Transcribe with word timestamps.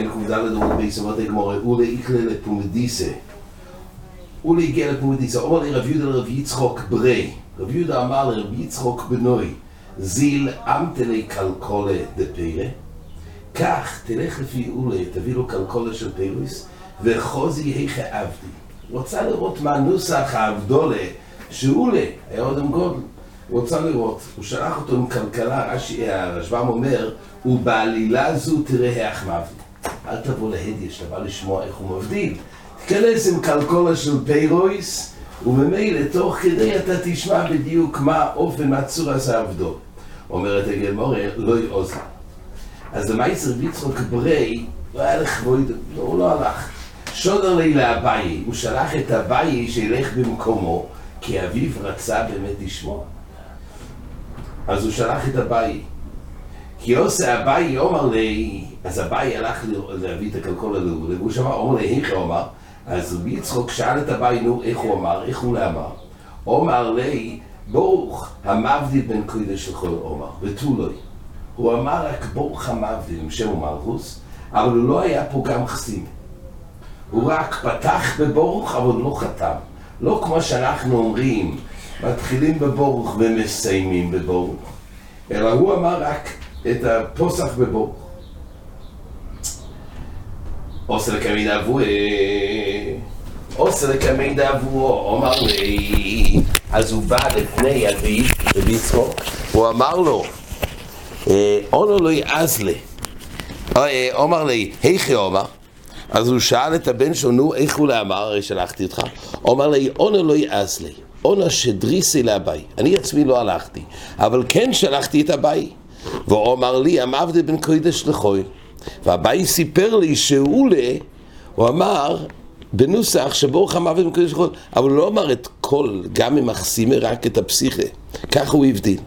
כן, 0.00 0.08
ק"ד 0.08 0.30
עמוד 0.30 0.76
ביסוד 0.76 1.20
הגמורה, 1.20 1.56
אולי 1.56 1.88
איקלה 1.88 2.20
לפומדיסה. 2.20 3.12
אולי 4.44 4.64
הגיע 4.64 4.92
לפומדיסה, 4.92 5.40
אומר 5.40 5.60
לי 5.60 5.70
רב 5.70 5.90
יהודה 5.90 6.04
לרב 6.04 6.28
יצחוק 6.28 6.80
ברי. 6.90 7.30
רב 7.58 7.76
יהודה 7.76 8.02
אמר 8.02 8.30
לרב 8.30 8.60
יצחוק 8.60 9.02
בנוי, 9.10 9.54
זיל 9.98 10.48
אמתלי 10.66 11.22
קלקולה 11.22 11.96
דפירה. 12.16 12.66
כך 13.54 14.02
תלך 14.06 14.40
לפי 14.40 14.70
אולי, 14.76 15.04
תביא 15.04 15.34
לו 15.34 15.46
קלקולה 15.46 15.94
של 15.94 16.12
פירוס, 16.12 16.66
וחוזי 17.02 17.70
היכא 17.70 18.20
עבדי. 18.20 18.52
רוצה 18.90 19.22
לראות 19.22 19.60
מה 19.60 19.78
נוסח 19.78 20.30
האבדולה 20.32 21.04
שאולי, 21.50 22.06
היה 22.30 22.42
עוד 22.42 22.58
עם 22.58 22.68
גודל. 22.68 23.00
הוא 23.48 23.60
רוצה 23.60 23.80
לראות, 23.80 24.20
הוא 24.36 24.44
שלח 24.44 24.76
אותו 24.76 24.96
עם 24.96 25.06
כלכלה, 25.06 25.74
רש"י, 25.74 26.10
הרשב"ם 26.10 26.68
אומר, 26.68 27.14
ובעלילה 27.46 28.36
זו 28.36 28.62
תראה 28.62 29.08
איך 29.08 29.26
מבדיל. 29.26 29.69
אל 30.10 30.16
תבוא 30.16 30.50
להדי, 30.50 30.90
שאתה 30.90 31.16
בא 31.16 31.24
לשמוע 31.24 31.64
איך 31.64 31.74
הוא 31.74 31.98
מבדיל. 31.98 32.36
תיכנס 32.86 33.28
עם 33.28 33.40
קלקולה 33.40 33.96
של 33.96 34.24
פיירויס, 34.24 35.14
וממילא 35.46 36.00
תוך 36.12 36.36
כדי 36.36 36.76
אתה 36.76 36.92
תשמע 37.04 37.50
בדיוק 37.50 38.00
מה 38.00 38.32
אופן, 38.36 38.70
מה 38.70 38.82
צורה 38.82 39.18
זה 39.18 39.38
עבדו. 39.38 39.76
אומרת 40.30 40.64
הגמורה, 40.68 41.20
לא 41.36 41.58
יעוז 41.58 41.92
אז 42.92 43.10
למעשר 43.10 43.50
ויצחוק 43.58 43.98
ברי, 44.10 44.66
לא 44.94 45.00
היה 45.00 45.16
לכבוד, 45.20 45.70
לא, 45.96 46.02
הוא 46.02 46.18
לא 46.18 46.32
הלך. 46.32 46.70
שודר 47.14 47.54
לי 47.54 47.74
לאביי, 47.74 48.42
הוא 48.46 48.54
שלח 48.54 48.96
את 48.96 49.10
אביי 49.10 49.68
שילך 49.68 50.16
במקומו, 50.16 50.86
כי 51.20 51.44
אביו 51.44 51.70
רצה 51.82 52.22
באמת 52.22 52.56
לשמוע. 52.64 53.04
אז 54.68 54.84
הוא 54.84 54.92
שלח 54.92 55.28
את 55.28 55.36
אביי. 55.36 55.80
כי 56.82 56.96
עושה 56.96 57.42
אביי 57.42 57.78
אומר 57.78 58.06
לי, 58.06 58.64
אז 58.84 59.00
אביי 59.00 59.36
הלך 59.36 59.64
להביא 59.88 60.30
את 60.30 60.36
הכלכולה 60.36 60.78
לאולה, 60.78 61.14
והוא 61.18 61.30
שמע, 61.30 61.50
אומר 61.50 61.76
לי, 61.76 62.00
איך 62.00 62.12
הוא 62.12 62.24
אמר? 62.24 62.42
אז 62.86 63.16
רבי 63.16 63.30
יצחוק 63.30 63.70
שאל 63.70 63.98
את 63.98 64.08
אביי, 64.08 64.40
נו, 64.40 64.62
איך 64.62 64.78
הוא 64.78 64.94
אמר? 64.94 65.24
איך 65.24 65.38
הוא 65.38 65.54
לאמר? 65.54 65.88
אומר 66.46 66.90
לי, 66.90 67.40
ברוך 67.72 68.28
המבדיל 68.44 69.06
בין 69.06 69.22
קודש 69.26 69.68
לכל 69.68 69.88
עומר, 70.02 70.30
ותו 70.40 70.66
לא. 70.78 70.88
הוא 71.56 71.74
אמר 71.74 72.06
רק 72.06 72.24
ברוך 72.34 72.68
המבדיל 72.68 73.20
עם 73.20 73.30
שם 73.30 73.48
ומלכוס, 73.48 74.20
אבל 74.52 74.78
הוא 74.78 74.88
לא 74.88 75.00
היה 75.00 75.24
פה 75.24 75.42
גם 75.46 75.66
חסים. 75.66 76.04
הוא 77.10 77.32
רק 77.32 77.54
פתח 77.54 78.20
בברוך, 78.20 78.74
אבל 78.74 79.02
לא 79.02 79.16
חתם. 79.20 79.52
לא 80.00 80.20
כמו 80.24 80.42
שאנחנו 80.42 80.98
אומרים, 80.98 81.56
מתחילים 82.04 82.58
בברוך 82.58 83.16
ומסיימים 83.18 84.10
בברוך, 84.10 84.72
אלא 85.30 85.52
הוא 85.52 85.74
אמר 85.74 86.02
רק 86.02 86.28
את 86.66 86.84
הפוסח 86.84 87.54
בברוך. 87.58 87.96
עושה 90.86 91.12
לקמי 91.12 91.44
דאבוה, 91.44 91.84
עושה 93.56 93.86
לקמי 93.86 94.34
דאבוה, 94.34 95.18
אמר 95.18 95.40
לי, 95.40 96.40
אז 96.72 96.92
הוא 96.92 97.02
בא 97.02 97.28
לפני 97.36 97.88
אביו, 97.88 98.24
רבי 98.56 98.72
יצחוק, 98.72 99.14
הוא 99.52 99.68
אמר 99.68 99.96
לו, 99.96 100.22
אונו 101.72 101.98
לא 101.98 102.12
יעז 102.12 102.62
לי, 102.62 102.74
אומר 104.12 104.44
לי, 104.44 104.72
היכי 104.82 105.14
אומר, 105.14 105.44
אז 106.10 106.28
הוא 106.28 106.40
שאל 106.40 106.74
את 106.74 106.88
הבן 106.88 107.14
שלו, 107.14 107.30
נו, 107.30 107.54
איך 107.54 107.76
הוא 107.76 107.88
לאמר, 107.88 108.16
הרי 108.22 108.42
שלחתי 108.42 108.84
אותך, 108.84 109.02
אומר 109.44 109.68
לי, 109.68 109.88
אונו 109.98 110.22
לא 110.22 110.36
יעז 110.36 110.80
לי. 110.80 110.92
עונה 111.22 111.50
שדריסי 111.50 112.22
לאביי. 112.22 112.64
אני 112.78 112.96
עצמי 112.96 113.24
לא 113.24 113.40
הלכתי, 113.40 113.82
אבל 114.18 114.44
כן 114.48 114.72
שלחתי 114.72 115.20
את 115.20 115.30
אביי. 115.30 115.68
והוא 116.28 116.52
אמר 116.52 116.78
לי, 116.78 117.00
המעבדי 117.00 117.42
בן 117.42 117.56
קודש 117.56 118.04
לחוי. 118.06 118.42
ואביי 119.04 119.46
סיפר 119.46 119.96
לי 119.96 120.14
ל... 120.70 120.74
הוא 121.54 121.68
אמר 121.68 122.16
בנוסח 122.72 123.34
שברוך 123.34 123.76
המעבד 123.76 124.04
בן 124.04 124.10
קודש 124.10 124.32
לחוי, 124.32 124.48
אבל 124.76 124.90
הוא 124.90 124.96
לא 124.96 125.08
אמר 125.08 125.32
את 125.32 125.48
כל, 125.60 126.02
גם 126.12 126.38
אם 126.38 126.46
מחסימה 126.46 126.96
רק 126.96 127.26
את 127.26 127.38
הפסיכה. 127.38 127.82
כך 128.32 128.50
הוא 128.50 128.66
הבדיל. 128.66 128.98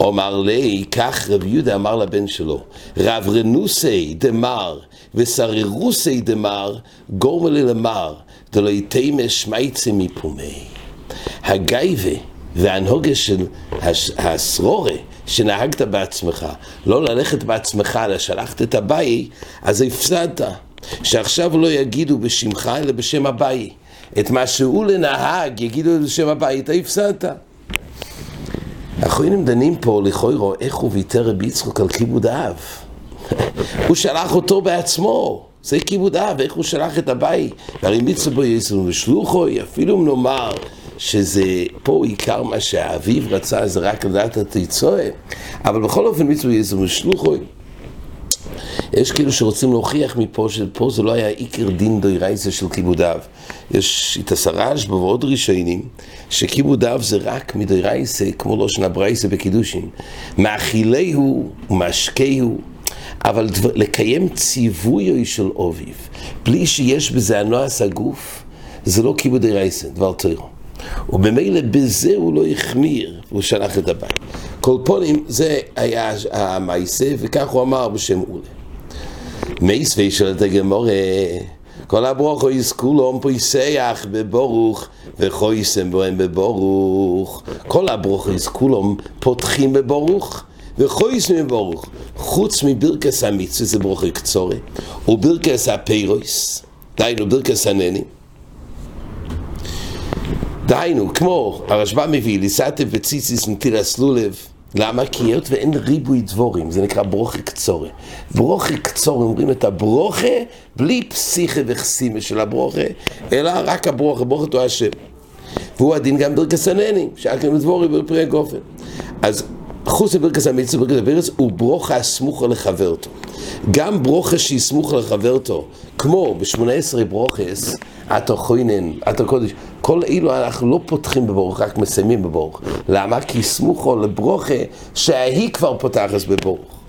אומר 0.00 0.40
לי, 0.40 0.84
כך 0.90 1.30
רב 1.30 1.44
יהודה 1.46 1.74
אמר 1.74 1.96
לבן 1.96 2.26
שלו, 2.26 2.60
רב 2.96 3.28
רנוסי 3.28 4.14
דמר 4.18 4.78
וסררוסי 5.14 6.20
דמר, 6.20 6.76
גורמה 7.10 7.50
לי 7.50 7.62
למר, 7.62 8.14
דלא 8.52 8.70
יתימה 8.70 9.28
שמייצה 9.28 9.92
מפומי. 9.92 10.64
הגייבה 11.44 12.18
והנהוגה 12.56 13.14
של 13.14 13.46
הסרורה 14.18 14.92
שנהגת 15.28 15.82
בעצמך, 15.82 16.46
לא 16.86 17.02
ללכת 17.02 17.42
בעצמך, 17.42 17.98
אלא 18.04 18.18
שלחת 18.18 18.62
את 18.62 18.74
אביי, 18.74 19.28
אז 19.62 19.82
הפסדת. 19.82 20.40
שעכשיו 21.02 21.58
לא 21.58 21.70
יגידו 21.70 22.18
בשמך, 22.18 22.70
אלא 22.76 22.92
בשם 22.92 23.26
אביי. 23.26 23.70
את 24.18 24.30
מה 24.30 24.46
שהוא 24.46 24.86
לנהג, 24.86 25.60
יגידו 25.60 25.90
בשם 26.04 26.28
אביי, 26.28 26.60
אתה 26.60 26.72
הפסדת. 26.72 27.24
האחרונים 29.02 29.44
דנים 29.44 29.76
פה 29.76 30.02
לכאורה 30.04 30.56
איך 30.60 30.74
הוא 30.74 30.90
ויתר 30.92 31.22
רבי 31.22 31.46
יצחוק 31.46 31.80
על 31.80 31.88
כיבוד 31.88 32.26
האב. 32.26 32.56
הוא 33.88 33.96
שלח 33.96 34.34
אותו 34.34 34.60
בעצמו. 34.60 35.44
זה 35.62 35.80
כיבוד 35.80 36.16
אב, 36.16 36.40
איך 36.40 36.52
הוא 36.52 36.64
שלח 36.64 36.98
את 36.98 37.08
הבית. 37.08 37.54
והרי 37.82 38.00
מצווה 38.02 38.34
בו 38.36 38.44
יסנו 38.44 38.86
ושלוחוי, 38.86 39.62
אפילו 39.62 39.96
אם 39.96 40.06
נאמר 40.06 40.50
שזה 40.98 41.64
פה 41.82 42.02
עיקר 42.04 42.42
מה 42.42 42.60
שהאביב 42.60 43.28
רצה, 43.32 43.66
זה 43.66 43.80
רק 43.80 44.04
לדעת 44.04 44.36
התיצואה, 44.36 45.08
אבל 45.64 45.82
בכל 45.82 46.06
אופן 46.06 46.30
מצווה 46.30 46.54
יסנו 46.54 46.82
ושלוחוי. 46.82 47.38
יש 48.92 49.12
כאילו 49.12 49.32
שרוצים 49.32 49.72
להוכיח 49.72 50.16
מפה 50.16 50.48
שפה 50.50 50.90
זה 50.90 51.02
לא 51.02 51.12
היה 51.12 51.28
עיקר 51.28 51.70
דין 51.70 52.00
דוירייסה 52.00 52.50
של 52.50 52.68
כיבוד 52.68 53.00
אב. 53.00 53.20
יש 53.70 54.18
את 54.24 54.32
הסרש 54.32 54.88
ועוד 54.88 55.24
רישיינים 55.24 55.82
שכיבוד 56.30 56.84
אב 56.84 57.02
זה 57.02 57.18
רק 57.24 57.56
מדוירייסה 57.56 58.24
כמו 58.38 58.56
לא 58.56 58.68
שנה 58.68 58.88
ברייסה 58.88 59.28
בקידושים. 59.28 59.90
מאכילהו 60.38 61.50
ומשקהו 61.70 62.58
אבל 63.24 63.48
דבר, 63.48 63.70
לקיים 63.74 64.28
ציווי 64.28 65.24
של 65.24 65.48
אוביב, 65.56 66.08
בלי 66.44 66.66
שיש 66.66 67.10
בזה 67.10 67.40
הנועס 67.40 67.82
הגוף, 67.82 68.44
זה 68.84 69.02
לא 69.02 69.14
כיבוד 69.18 69.44
רייסן, 69.44 69.88
דבר 69.88 70.12
תוירו. 70.12 70.57
ובמילא 71.10 71.60
בזה 71.70 72.12
הוא 72.16 72.34
לא 72.34 72.46
החמיר, 72.46 73.20
הוא 73.30 73.42
שלח 73.42 73.78
את 73.78 73.88
הבית. 73.88 74.12
פונים, 74.84 75.24
זה 75.28 75.58
היה 75.76 76.14
המעשה, 76.30 77.12
וכך 77.18 77.48
הוא 77.48 77.62
אמר 77.62 77.88
בשם 77.88 78.20
אולה. 78.30 78.48
מייס 79.60 79.98
וישאל 79.98 80.30
את 80.30 80.42
הגמורה, 80.42 80.92
כל 81.86 82.04
הברוכו 82.04 82.50
יזכולום 82.50 83.20
פויסח 83.20 84.06
בבורוך 84.10 84.86
וחויסם 85.18 85.90
בוהם 85.90 86.18
בבורוך. 86.18 87.42
כל 87.68 87.88
הברוכו 87.88 88.32
יזכולום 88.32 88.96
פותחים 89.20 89.72
בבורוך. 89.72 90.44
וחויס 90.78 91.30
מבורך, 91.30 91.84
חוץ 92.16 92.62
מברכס 92.62 93.24
המצווה, 93.24 93.66
זה 93.66 93.78
ברוכי 93.78 94.10
קצורי, 94.10 94.56
וברכס 95.08 95.68
הפיירויס, 95.68 96.62
דהיינו 96.96 97.28
ברכס 97.28 97.66
הנני. 97.66 98.02
דהיינו, 100.68 101.14
כמו 101.14 101.62
הרשב"א 101.68 102.06
מביא, 102.10 102.38
ליסטב 102.38 102.86
וציציס 102.90 103.48
נטיל 103.48 103.76
הסלולב, 103.76 104.36
למה? 104.74 105.06
כי 105.06 105.24
היות 105.24 105.50
ואין 105.50 105.74
ריבוי 105.74 106.20
דבורים, 106.20 106.70
זה 106.70 106.82
נקרא 106.82 107.02
ברוכי 107.02 107.42
קצורי. 107.42 107.88
ברוכי 108.34 108.76
קצורי, 108.76 109.24
אומרים 109.24 109.50
את 109.50 109.64
הברוכה 109.64 110.36
בלי 110.76 111.02
פסיכה 111.08 111.60
וכסימה 111.66 112.20
של 112.20 112.40
הברוכה, 112.40 112.80
אלא 113.32 113.50
רק 113.64 113.88
הברוכה, 113.88 114.24
ברוכה 114.24 114.46
הוא 114.52 114.60
השם. 114.60 114.90
והוא 115.76 115.94
הדין 115.94 116.16
גם 116.16 116.34
ברכס 116.34 116.68
הנני, 116.68 117.08
שאל 117.16 117.38
כאן 117.38 117.58
דבורים 117.58 117.92
בפרי 117.92 118.22
הגופן. 118.22 118.58
אז 119.22 119.44
חוץ 119.88 120.14
מברכס 120.14 120.46
המצווה 120.46 120.86
ברכס 120.86 120.98
הברס 120.98 121.30
הוא 121.36 121.52
ברוכה 121.52 121.96
הסמוכה 121.96 122.46
לחברתו. 122.46 123.10
גם 123.70 124.02
ברוכה 124.02 124.38
שהיא 124.38 124.60
סמוכה 124.60 124.96
לחברתו, 124.96 125.64
כמו 125.98 126.34
ב-18 126.34 127.04
ברוכס, 127.08 127.76
עתו 128.08 128.36
חוינן, 128.36 128.92
עתו 129.00 129.26
קודש, 129.26 129.50
כל 129.80 130.02
אילו 130.02 130.34
אנחנו 130.34 130.70
לא 130.70 130.80
פותחים 130.86 131.26
בברוך, 131.26 131.60
רק 131.60 131.78
מסיימים 131.78 132.22
בברוך. 132.22 132.60
למה? 132.88 133.20
כי 133.20 133.42
סמוכו 133.42 133.96
לברוכה 133.96 134.54
שהיא 134.94 135.52
כבר 135.52 135.78
פותחת 135.78 136.26
בברוך. 136.28 136.80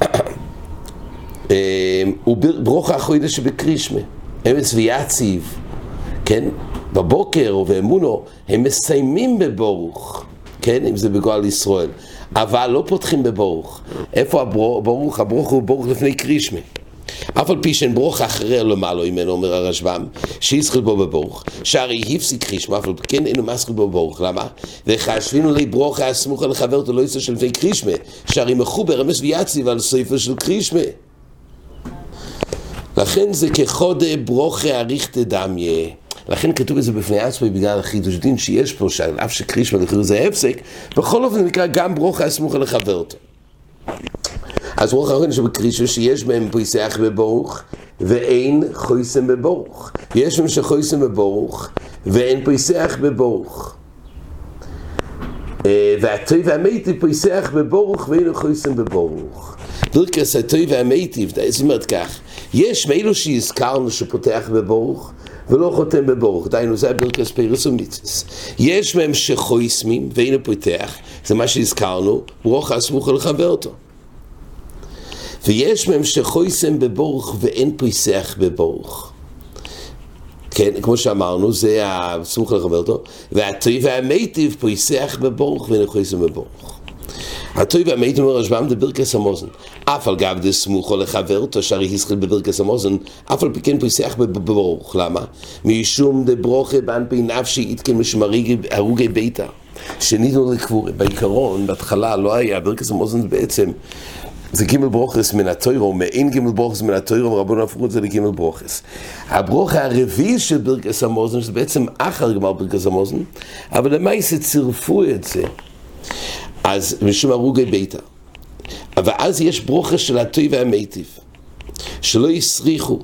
וברוכה 2.26 2.94
החוידה 2.94 3.28
שבקרישמה, 3.28 4.00
אמץ 4.50 4.74
ויציב, 4.74 5.58
כן? 6.24 6.48
בבוקר 6.92 7.56
ובאמונו, 7.56 8.22
הם 8.48 8.62
מסיימים 8.62 9.38
בברוך. 9.38 10.24
כן, 10.62 10.86
אם 10.86 10.96
זה 10.96 11.08
בגועל 11.08 11.44
ישראל, 11.44 11.88
אבל 12.36 12.66
לא 12.66 12.84
פותחים 12.86 13.22
בברוך. 13.22 13.80
איפה 14.14 14.40
הברוך? 14.42 15.20
הברוך 15.20 15.50
הוא 15.50 15.62
ברוך 15.62 15.86
לפני 15.86 16.14
קרישמה. 16.14 16.58
אף 17.34 17.50
על 17.50 17.56
פי 17.62 17.74
שאין 17.74 17.94
ברוך 17.94 18.20
אחרי 18.20 18.64
למעלה 18.64 19.10
ממנו, 19.10 19.32
אומר 19.32 19.54
הרשב"ם, 19.54 20.06
שיזכיר 20.40 20.80
בו 20.80 20.96
בברוך, 20.96 21.44
שהרי 21.64 22.02
הפסיק 22.16 22.44
קרישמה, 22.44 22.78
אף 22.78 22.86
על 22.86 22.94
פי 22.94 23.02
כן 23.08 23.26
אינו 23.26 23.42
מסכיר 23.42 23.74
בו 23.74 23.88
בברוך, 23.88 24.20
למה? 24.20 24.46
וחשבינו 24.86 25.52
לי 25.52 25.66
ברוך 25.66 26.00
הסמוך 26.00 26.42
על 26.42 26.54
חבר 26.54 26.82
לא 26.88 27.02
יצא 27.02 27.20
של 27.20 27.32
לפני 27.32 27.50
קרישמה, 27.50 27.92
שהרי 28.32 28.54
מחובר 28.54 29.00
אמס 29.00 29.20
ויציב 29.20 29.68
על 29.68 29.78
ספר 29.78 30.16
של 30.16 30.34
קרישמה. 30.34 30.80
לכן 32.96 33.32
זה 33.32 33.50
כחודה 33.50 34.16
ברוכה 34.24 34.80
אריכתא 34.80 35.22
דמיה. 35.22 35.88
לכן 36.30 36.52
כתוב 36.52 36.76
את 36.78 36.82
זה 36.82 36.92
בפני 36.92 37.18
עצמי 37.18 37.50
בגלל 37.50 37.78
החידוש 37.78 38.16
דין 38.16 38.38
שיש 38.38 38.72
פה, 38.72 38.88
שעל 38.88 39.18
אף 39.18 39.32
שקרישמה 39.32 39.78
לחיר 39.78 40.02
זה 40.02 40.20
הפסק, 40.28 40.60
בכל 40.96 41.24
אופן 41.24 41.44
נקרא 41.44 41.66
גם 41.66 41.94
ברוכה 41.94 42.24
הסמוכה 42.24 42.58
לחבר 42.58 42.94
אותו. 42.94 43.16
אז 44.76 44.90
ברוך 44.92 45.10
האחרון 45.10 45.32
שבקרישה 45.32 45.86
שיש 45.86 46.24
בהם 46.24 46.48
פריסח 46.50 46.98
בברוך 47.00 47.62
ואין 48.00 48.64
חויסם 48.72 49.26
בברוך. 49.26 49.92
יש 50.14 50.38
בהם 50.38 50.48
שחויסם 50.48 51.00
בברוך 51.00 51.68
ואין 52.06 52.44
פריסח 52.44 52.96
בברוך. 53.00 53.76
אה, 55.66 55.94
והטוי 56.00 56.42
והמיטיב 56.44 57.00
פריסח 57.00 57.50
בברוך 57.54 58.08
ואין 58.08 58.34
חויסם 58.34 58.76
בברוך. 58.76 59.56
ברכס 59.94 60.36
הטוי 60.36 60.66
והמיטיב, 60.68 61.32
זאת 61.48 61.62
אומרת 61.62 61.86
כך, 61.86 62.18
יש 62.54 62.86
מאלו 62.86 63.14
שהזכרנו 63.14 63.90
שפותח 63.90 64.50
בברוך 64.52 65.12
ולא 65.50 65.72
חותם 65.74 66.06
בברוך, 66.06 66.48
דהיינו 66.48 66.76
זה 66.76 66.90
הברכס 66.90 67.30
פירוס 67.30 67.66
ומיצס. 67.66 68.24
יש 68.58 68.96
מהם 68.96 69.14
שחויסמים 69.14 70.08
ואין 70.14 70.42
פותח, 70.42 70.94
זה 71.26 71.34
מה 71.34 71.48
שהזכרנו, 71.48 72.22
ברוך 72.44 72.72
הסמוך 72.72 73.08
לחבר 73.08 73.48
אותו. 73.48 73.70
ויש 75.46 75.88
מהם 75.88 76.04
שחויסם 76.04 76.78
בברוך 76.78 77.36
ואין 77.40 77.76
פריסח 77.76 78.36
בברוך. 78.38 79.12
כן, 80.50 80.70
כמו 80.82 80.96
שאמרנו, 80.96 81.52
זה 81.52 81.80
הסמוך 81.84 82.52
לחבר 82.52 82.76
אותו, 82.76 83.02
והטוי 83.32 83.80
והמיטיב 83.82 84.56
פריסח 84.60 85.18
בברוך 85.20 85.70
ואין 85.70 85.86
חויסם 85.86 86.20
בברוך. 86.20 86.79
הטוי 87.54 87.82
והמיטיב 87.86 88.24
אומר 88.24 88.36
רשב"ם 88.36 88.66
דברכס 88.68 89.14
המוזן. 89.14 89.46
אף 89.84 90.08
על 90.08 90.16
גב 90.16 90.38
דסמוכו 90.42 90.96
לחבר 90.96 91.38
אותו, 91.38 91.62
שהרי 91.62 91.94
הסחיל 91.94 92.16
בברכס 92.16 92.60
המוזן, 92.60 92.96
אף 93.24 93.42
על 93.42 93.50
פי 93.52 93.60
כן 93.60 93.78
פריסח 93.78 94.14
בברוך. 94.18 94.96
למה? 94.96 95.20
משום 95.64 96.24
דברוכה 96.24 96.80
באנפי 96.80 97.22
נפשי 97.22 97.60
איתקן 97.60 97.96
משמרי 97.96 98.56
הרוגי 98.70 99.08
ביתה. 99.08 99.46
שניתנו 100.00 100.52
לקבורה. 100.52 100.92
בעיקרון, 100.92 101.66
בהתחלה 101.66 102.16
לא 102.16 102.34
היה, 102.34 102.60
ברכס 102.60 102.90
המוזן 102.90 103.28
בעצם 103.28 103.70
זה 104.52 104.64
גימל 104.64 104.88
ברוכס 104.88 105.34
מן 105.34 105.48
התוירו, 105.48 105.92
מעין 105.92 106.30
גימל 106.30 106.52
ברוכס 106.52 106.82
מן 106.82 106.94
התוירו, 106.94 107.36
רבנו 107.36 107.62
הפכו 107.62 107.86
את 107.86 107.90
זה 107.90 108.00
לגימל 108.00 108.30
ברוכס. 108.30 108.82
הברוך 109.28 109.74
הרביעי 109.74 110.38
של 110.38 110.58
ברכס 110.58 111.02
המוזן, 111.02 111.40
שזה 111.40 111.52
בעצם 111.52 111.86
אחר 111.98 112.32
גמר 112.32 112.52
ברכס 112.52 112.86
המוזן, 112.86 113.16
אבל 113.72 113.94
למעשה 113.94 114.38
צירפו 114.38 115.04
את 115.04 115.24
זה. 115.24 115.42
אז 116.64 116.96
משום 117.02 117.30
הרוגי 117.30 117.64
ביתה. 117.64 117.98
אבל 118.96 119.12
אז 119.18 119.40
יש 119.40 119.60
ברוכה 119.60 119.98
של 119.98 120.18
התוי 120.18 120.48
והמיטיב, 120.50 121.18
שלא 122.02 122.30
יסריחו. 122.30 122.98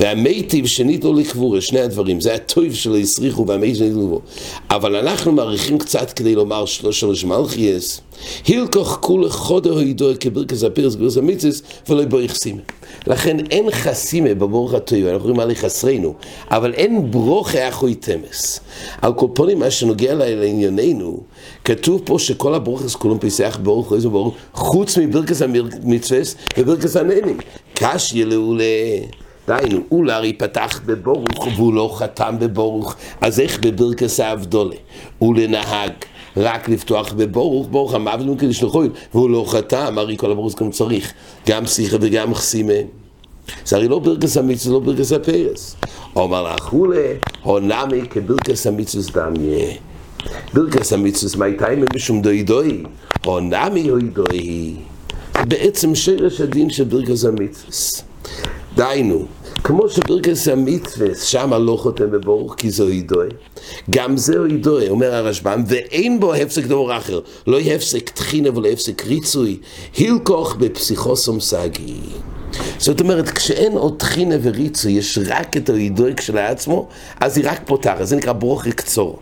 והמיטיב 0.00 0.66
שניתנו 0.66 1.14
לקבורה, 1.14 1.60
שני 1.60 1.80
הדברים, 1.80 2.20
זה 2.20 2.34
הטוב 2.34 2.74
שלא 2.74 2.96
יסריחו 2.96 3.46
והמיטיב 3.46 3.76
שניתנו 3.76 4.00
לקבורה. 4.00 4.20
אבל 4.70 4.96
אנחנו 4.96 5.32
מעריכים 5.32 5.78
קצת 5.78 6.12
כדי 6.12 6.34
לומר 6.34 6.64
שלוש 6.66 7.24
מלכייס, 7.24 8.00
הילקוך 8.46 8.98
כולה 9.00 9.30
חודו 9.30 9.78
הידוע 9.78 10.14
כברכס 10.14 10.64
הפירס 10.64 10.94
גרס 10.94 11.16
המיציס 11.16 11.62
ולא 11.88 12.04
בורך 12.04 12.34
סימה. 12.34 12.60
לכן 13.06 13.36
אין 13.50 13.70
חסימה 13.70 14.34
בברוך 14.34 14.74
הטוב, 14.74 15.06
אנחנו 15.06 15.24
רואים 15.24 15.40
עלי 15.40 15.54
חסרנו, 15.54 16.14
אבל 16.50 16.72
אין 16.72 17.10
ברוכה 17.10 17.68
אחוי 17.68 17.94
תמס. 17.94 18.60
על 19.02 19.12
כל 19.14 19.26
פונים 19.34 19.58
מה 19.58 19.70
שנוגע 19.70 20.14
לענייננו, 20.14 21.20
כתוב 21.64 22.02
פה 22.04 22.18
שכל 22.18 22.54
הברוכס 22.54 22.94
כולם 22.94 23.18
פיסח 23.18 23.58
ברוך 23.62 23.92
איזה 23.92 24.08
ברוך, 24.08 24.34
חוץ 24.54 24.98
מברכס 24.98 25.42
המצווס 25.42 26.36
וברכס 26.58 26.96
הנהנים. 26.96 27.38
קשי 27.74 28.24
לעולה. 28.24 28.64
דהיינו, 29.48 29.80
אולי 29.90 30.32
פתח 30.32 30.80
בברוך 30.86 31.46
והוא 31.56 31.74
לא 31.74 31.94
חתם 31.98 32.34
בברוך, 32.38 32.96
אז 33.20 33.40
איך 33.40 33.60
בברכס 33.60 34.20
האבדולה? 34.20 34.76
ולנהג 35.22 35.92
רק 36.36 36.68
לפתוח 36.68 37.12
בברוך, 37.12 37.66
ברוך 37.70 37.94
המוות 37.94 38.26
מקדש 38.26 38.62
לחוי, 38.62 38.88
והוא 39.14 39.30
לא 39.30 39.44
חתם, 39.48 39.94
הרי 39.98 40.16
כל 40.16 40.30
הברוך 40.30 40.62
גם 40.62 40.70
צריך, 40.70 41.12
גם 41.48 41.66
שיחה 41.66 41.96
וגם 42.00 42.34
חסימה. 42.34 42.72
זה 43.64 43.76
הרי 43.76 43.88
לא 43.88 43.98
ברכס 43.98 44.36
המצווה, 44.36 44.74
לא 44.74 44.80
ברכס 44.80 45.12
הפרס. 45.12 45.76
אומר 46.16 46.54
לך, 46.54 46.72
אולי, 46.72 46.98
הונמי 47.42 48.00
כברכס 48.10 48.66
המצווה 48.66 49.30
דמיה. 49.30 49.66
ברכס 50.54 50.92
המצווה, 50.92 51.38
מה 51.38 51.44
הייתה 51.44 51.68
עם 51.68 51.84
משום 51.94 52.22
דוי 52.22 52.42
דוי? 52.42 52.82
הונמי 53.24 53.90
אוי 53.90 54.02
דוי. 54.02 54.74
זה 55.34 55.44
בעצם 55.44 55.94
שרש 55.94 56.40
הדין 56.40 56.70
של 56.70 56.84
ברכס 56.84 57.24
המצווה. 57.24 58.13
דיינו, 58.76 59.26
כמו 59.64 59.88
שברכס 59.88 60.48
המצווה, 60.48 61.14
שם 61.14 61.52
לא 61.54 61.76
חותם 61.80 62.10
בברוך, 62.10 62.54
כי 62.54 62.70
זו 62.70 62.86
הידוי. 62.86 63.28
גם 63.90 64.16
זהו 64.16 64.44
הידוי, 64.44 64.88
אומר 64.88 65.14
הרשב"ם, 65.14 65.64
ואין 65.66 66.20
בו 66.20 66.34
הפסק 66.34 66.64
דבר 66.64 66.96
אחר. 66.96 67.20
לא 67.46 67.58
הפסק 67.58 68.10
טחינה 68.10 68.58
ולא 68.58 68.68
הפסק 68.68 69.06
ריצוי, 69.06 69.58
הילקוך 69.96 70.56
בפסיכוסום 70.56 71.40
סגי. 71.40 72.00
זאת 72.78 73.00
אומרת, 73.00 73.28
כשאין 73.28 73.72
עוד 73.72 73.98
טחינה 73.98 74.34
וריצוי, 74.42 74.92
יש 74.92 75.18
רק 75.26 75.56
את 75.56 75.70
ההידוי 75.70 76.14
כשלעצמו, 76.14 76.88
אז 77.20 77.36
היא 77.36 77.44
רק 77.48 77.60
פותחת, 77.66 78.06
זה 78.06 78.16
נקרא 78.16 78.32
ברוך 78.32 78.68
קצור. 78.68 79.18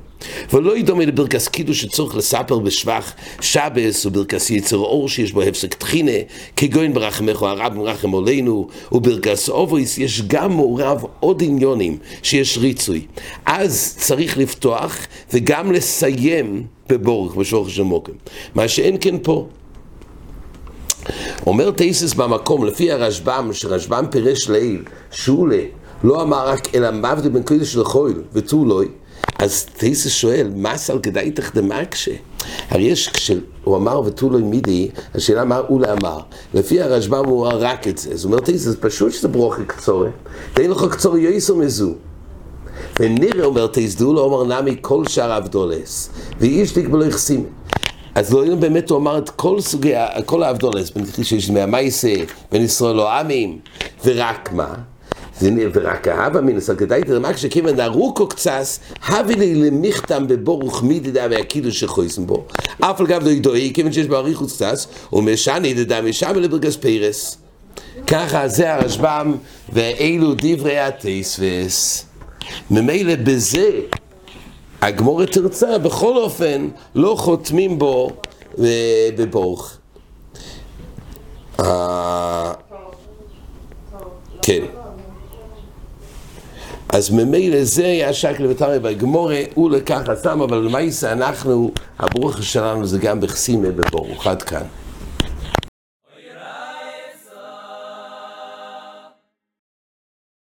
ולא 0.53 0.79
ידומה 0.79 1.05
לברכס 1.05 1.49
קידוש 1.49 1.83
שצורך 1.83 2.17
לספר 2.17 2.59
בשבח 2.59 3.13
שבס 3.41 4.07
וברכס 4.07 4.51
יצר 4.51 4.77
אור 4.77 5.09
שיש 5.09 5.33
בו 5.33 5.43
הפסק 5.43 5.75
טחינה 5.75 6.13
כגוין 6.57 6.95
ברחמך 6.95 7.43
הרב 7.43 7.75
מרחם 7.75 8.11
עולנו 8.11 8.69
וברכס 8.93 9.49
אובויס 9.49 9.99
יש 9.99 10.23
גם 10.27 10.53
מעורב 10.53 11.05
עוד 11.21 11.43
עניונים 11.43 11.99
שיש 12.23 12.59
ריצוי. 12.59 13.07
אז 13.47 13.95
צריך 13.99 14.39
לפתוח 14.39 14.97
וגם 15.33 15.73
לסיים 15.73 16.63
בבורך 16.89 17.35
בשבח 17.35 17.69
של 17.69 17.83
מוקם 17.83 18.13
מה 18.55 18.69
שאין 18.69 18.97
כן 19.01 19.17
פה. 19.23 19.47
אומר 21.47 21.71
תייסס 21.71 22.15
במקום 22.15 22.65
לפי 22.65 22.93
הרשב"ם 22.93 23.51
שרשב"ם 23.53 24.05
פירש 24.11 24.49
לעיל 24.49 24.83
שולה 25.11 25.63
לא 26.05 26.23
אמר 26.23 26.49
רק 26.49 26.75
אלא 26.75 26.91
מבדי 26.91 27.29
בין 27.29 27.43
קודש 27.43 27.77
לחויל 27.77 28.23
ותו 28.33 28.65
לוי 28.65 28.89
אז 29.43 29.65
טייסס 29.65 30.11
שואל, 30.11 30.50
מה 30.56 30.77
סל 30.77 30.99
כדאי 30.99 31.31
תחדמקשה? 31.31 32.12
הרי 32.71 32.83
יש, 32.83 33.09
כשהוא 33.09 33.77
אמר 33.77 34.00
ותו 34.05 34.31
לא 34.31 34.39
מידי, 34.39 34.89
השאלה 35.15 35.44
מה 35.44 35.56
הוא 35.56 35.81
לאמר. 35.81 36.21
לפי 36.55 36.81
הרשב"ם 36.81 37.25
הוא 37.25 37.47
אמר 37.47 37.59
רק 37.61 37.88
את 37.88 37.99
זה. 37.99 38.16
זאת 38.16 38.25
אומרת, 38.25 38.45
טייסס, 38.45 38.75
פשוט 38.81 39.12
שזה 39.12 39.28
ברוכי 39.28 39.62
קצורי. 39.66 40.11
תן 40.55 40.71
לך 40.71 40.85
קצורי 40.90 41.21
יויסו 41.21 41.57
מזו. 41.57 41.93
ונראה 43.00 43.45
אומר 43.45 43.66
טייס 43.66 43.95
דו 43.95 44.14
לא 44.14 44.21
אומר 44.21 44.61
נמי 44.61 44.76
כל 44.81 45.07
שאר 45.07 45.37
אבדולס. 45.37 46.11
ואיש 46.40 46.73
תקבלו 46.73 47.05
יחסים. 47.05 47.47
אז 48.14 48.33
לא 48.33 48.38
יודעים 48.38 48.61
באמת 48.61 48.90
הוא 48.90 48.99
אמר 48.99 49.19
את 49.19 49.31
כל 49.31 49.61
סוגי, 49.61 49.95
כל 50.26 50.43
האבדולס, 50.43 50.90
בין 50.90 51.05
שיש 51.23 51.50
מהמייסה, 51.50 52.14
בין 52.52 52.62
ישראל 52.62 52.97
לא 52.97 53.12
עמים, 53.12 53.59
ורק 54.05 54.52
מה? 54.52 54.75
ורק 55.72 56.08
ההווה 56.08 56.40
מינוס 56.40 56.70
על 56.70 56.76
כדאי 56.76 57.02
תרמק 57.04 57.37
שכיוון 57.37 57.80
ארוכו 57.80 58.26
קצס, 58.26 58.80
הבי 59.06 59.34
לי 59.34 59.54
למכתם 59.54 60.28
בבורוך 60.28 60.82
מידדה 60.82 61.26
והקידוש 61.30 61.80
שחויסם 61.80 62.26
בו. 62.26 62.44
אף 62.80 63.00
על 63.00 63.06
גב 63.06 63.25
דוי 63.25 63.40
דוי, 63.40 63.70
כיוון 63.75 63.92
שיש 63.92 64.06
בו 64.06 64.16
אריכות 64.16 64.49
קצס, 64.49 64.87
ומשני 65.12 65.75
דדה 65.75 66.02
משם 66.02 66.32
לברגס 66.37 66.76
פרס. 66.76 67.38
ככה 68.06 68.49
זה 68.49 68.75
הרשב"ם, 68.75 69.34
ואלו 69.72 70.34
דברי 70.37 70.78
התספס. 70.78 72.06
ממילא 72.70 73.14
בזה 73.25 73.70
הגמורת 74.82 75.32
תרצה, 75.32 75.78
בכל 75.78 76.16
אופן 76.16 76.68
לא 76.94 77.14
חותמים 77.18 77.78
בו 77.78 78.11
בבורוך. 79.16 79.76
כן. 84.42 84.82
אז 86.92 87.11
ממילא 87.11 87.64
זה 87.64 87.84
היה 87.84 88.12
שקל 88.12 88.46
ותמי 88.46 88.78
בגמורה, 88.82 89.40
הוא 89.54 89.70
לקח 89.70 90.00
עצם, 90.08 90.40
אבל 90.40 90.56
למעשה 90.58 91.12
אנחנו, 91.12 91.70
הברוך 91.99 92.42
שלנו 92.42 92.87
זה 92.87 92.99
גם 92.99 93.20
בחסימה 93.20 93.68
בברוך, 93.70 94.26
עד 94.26 94.42
כאן. 94.42 94.62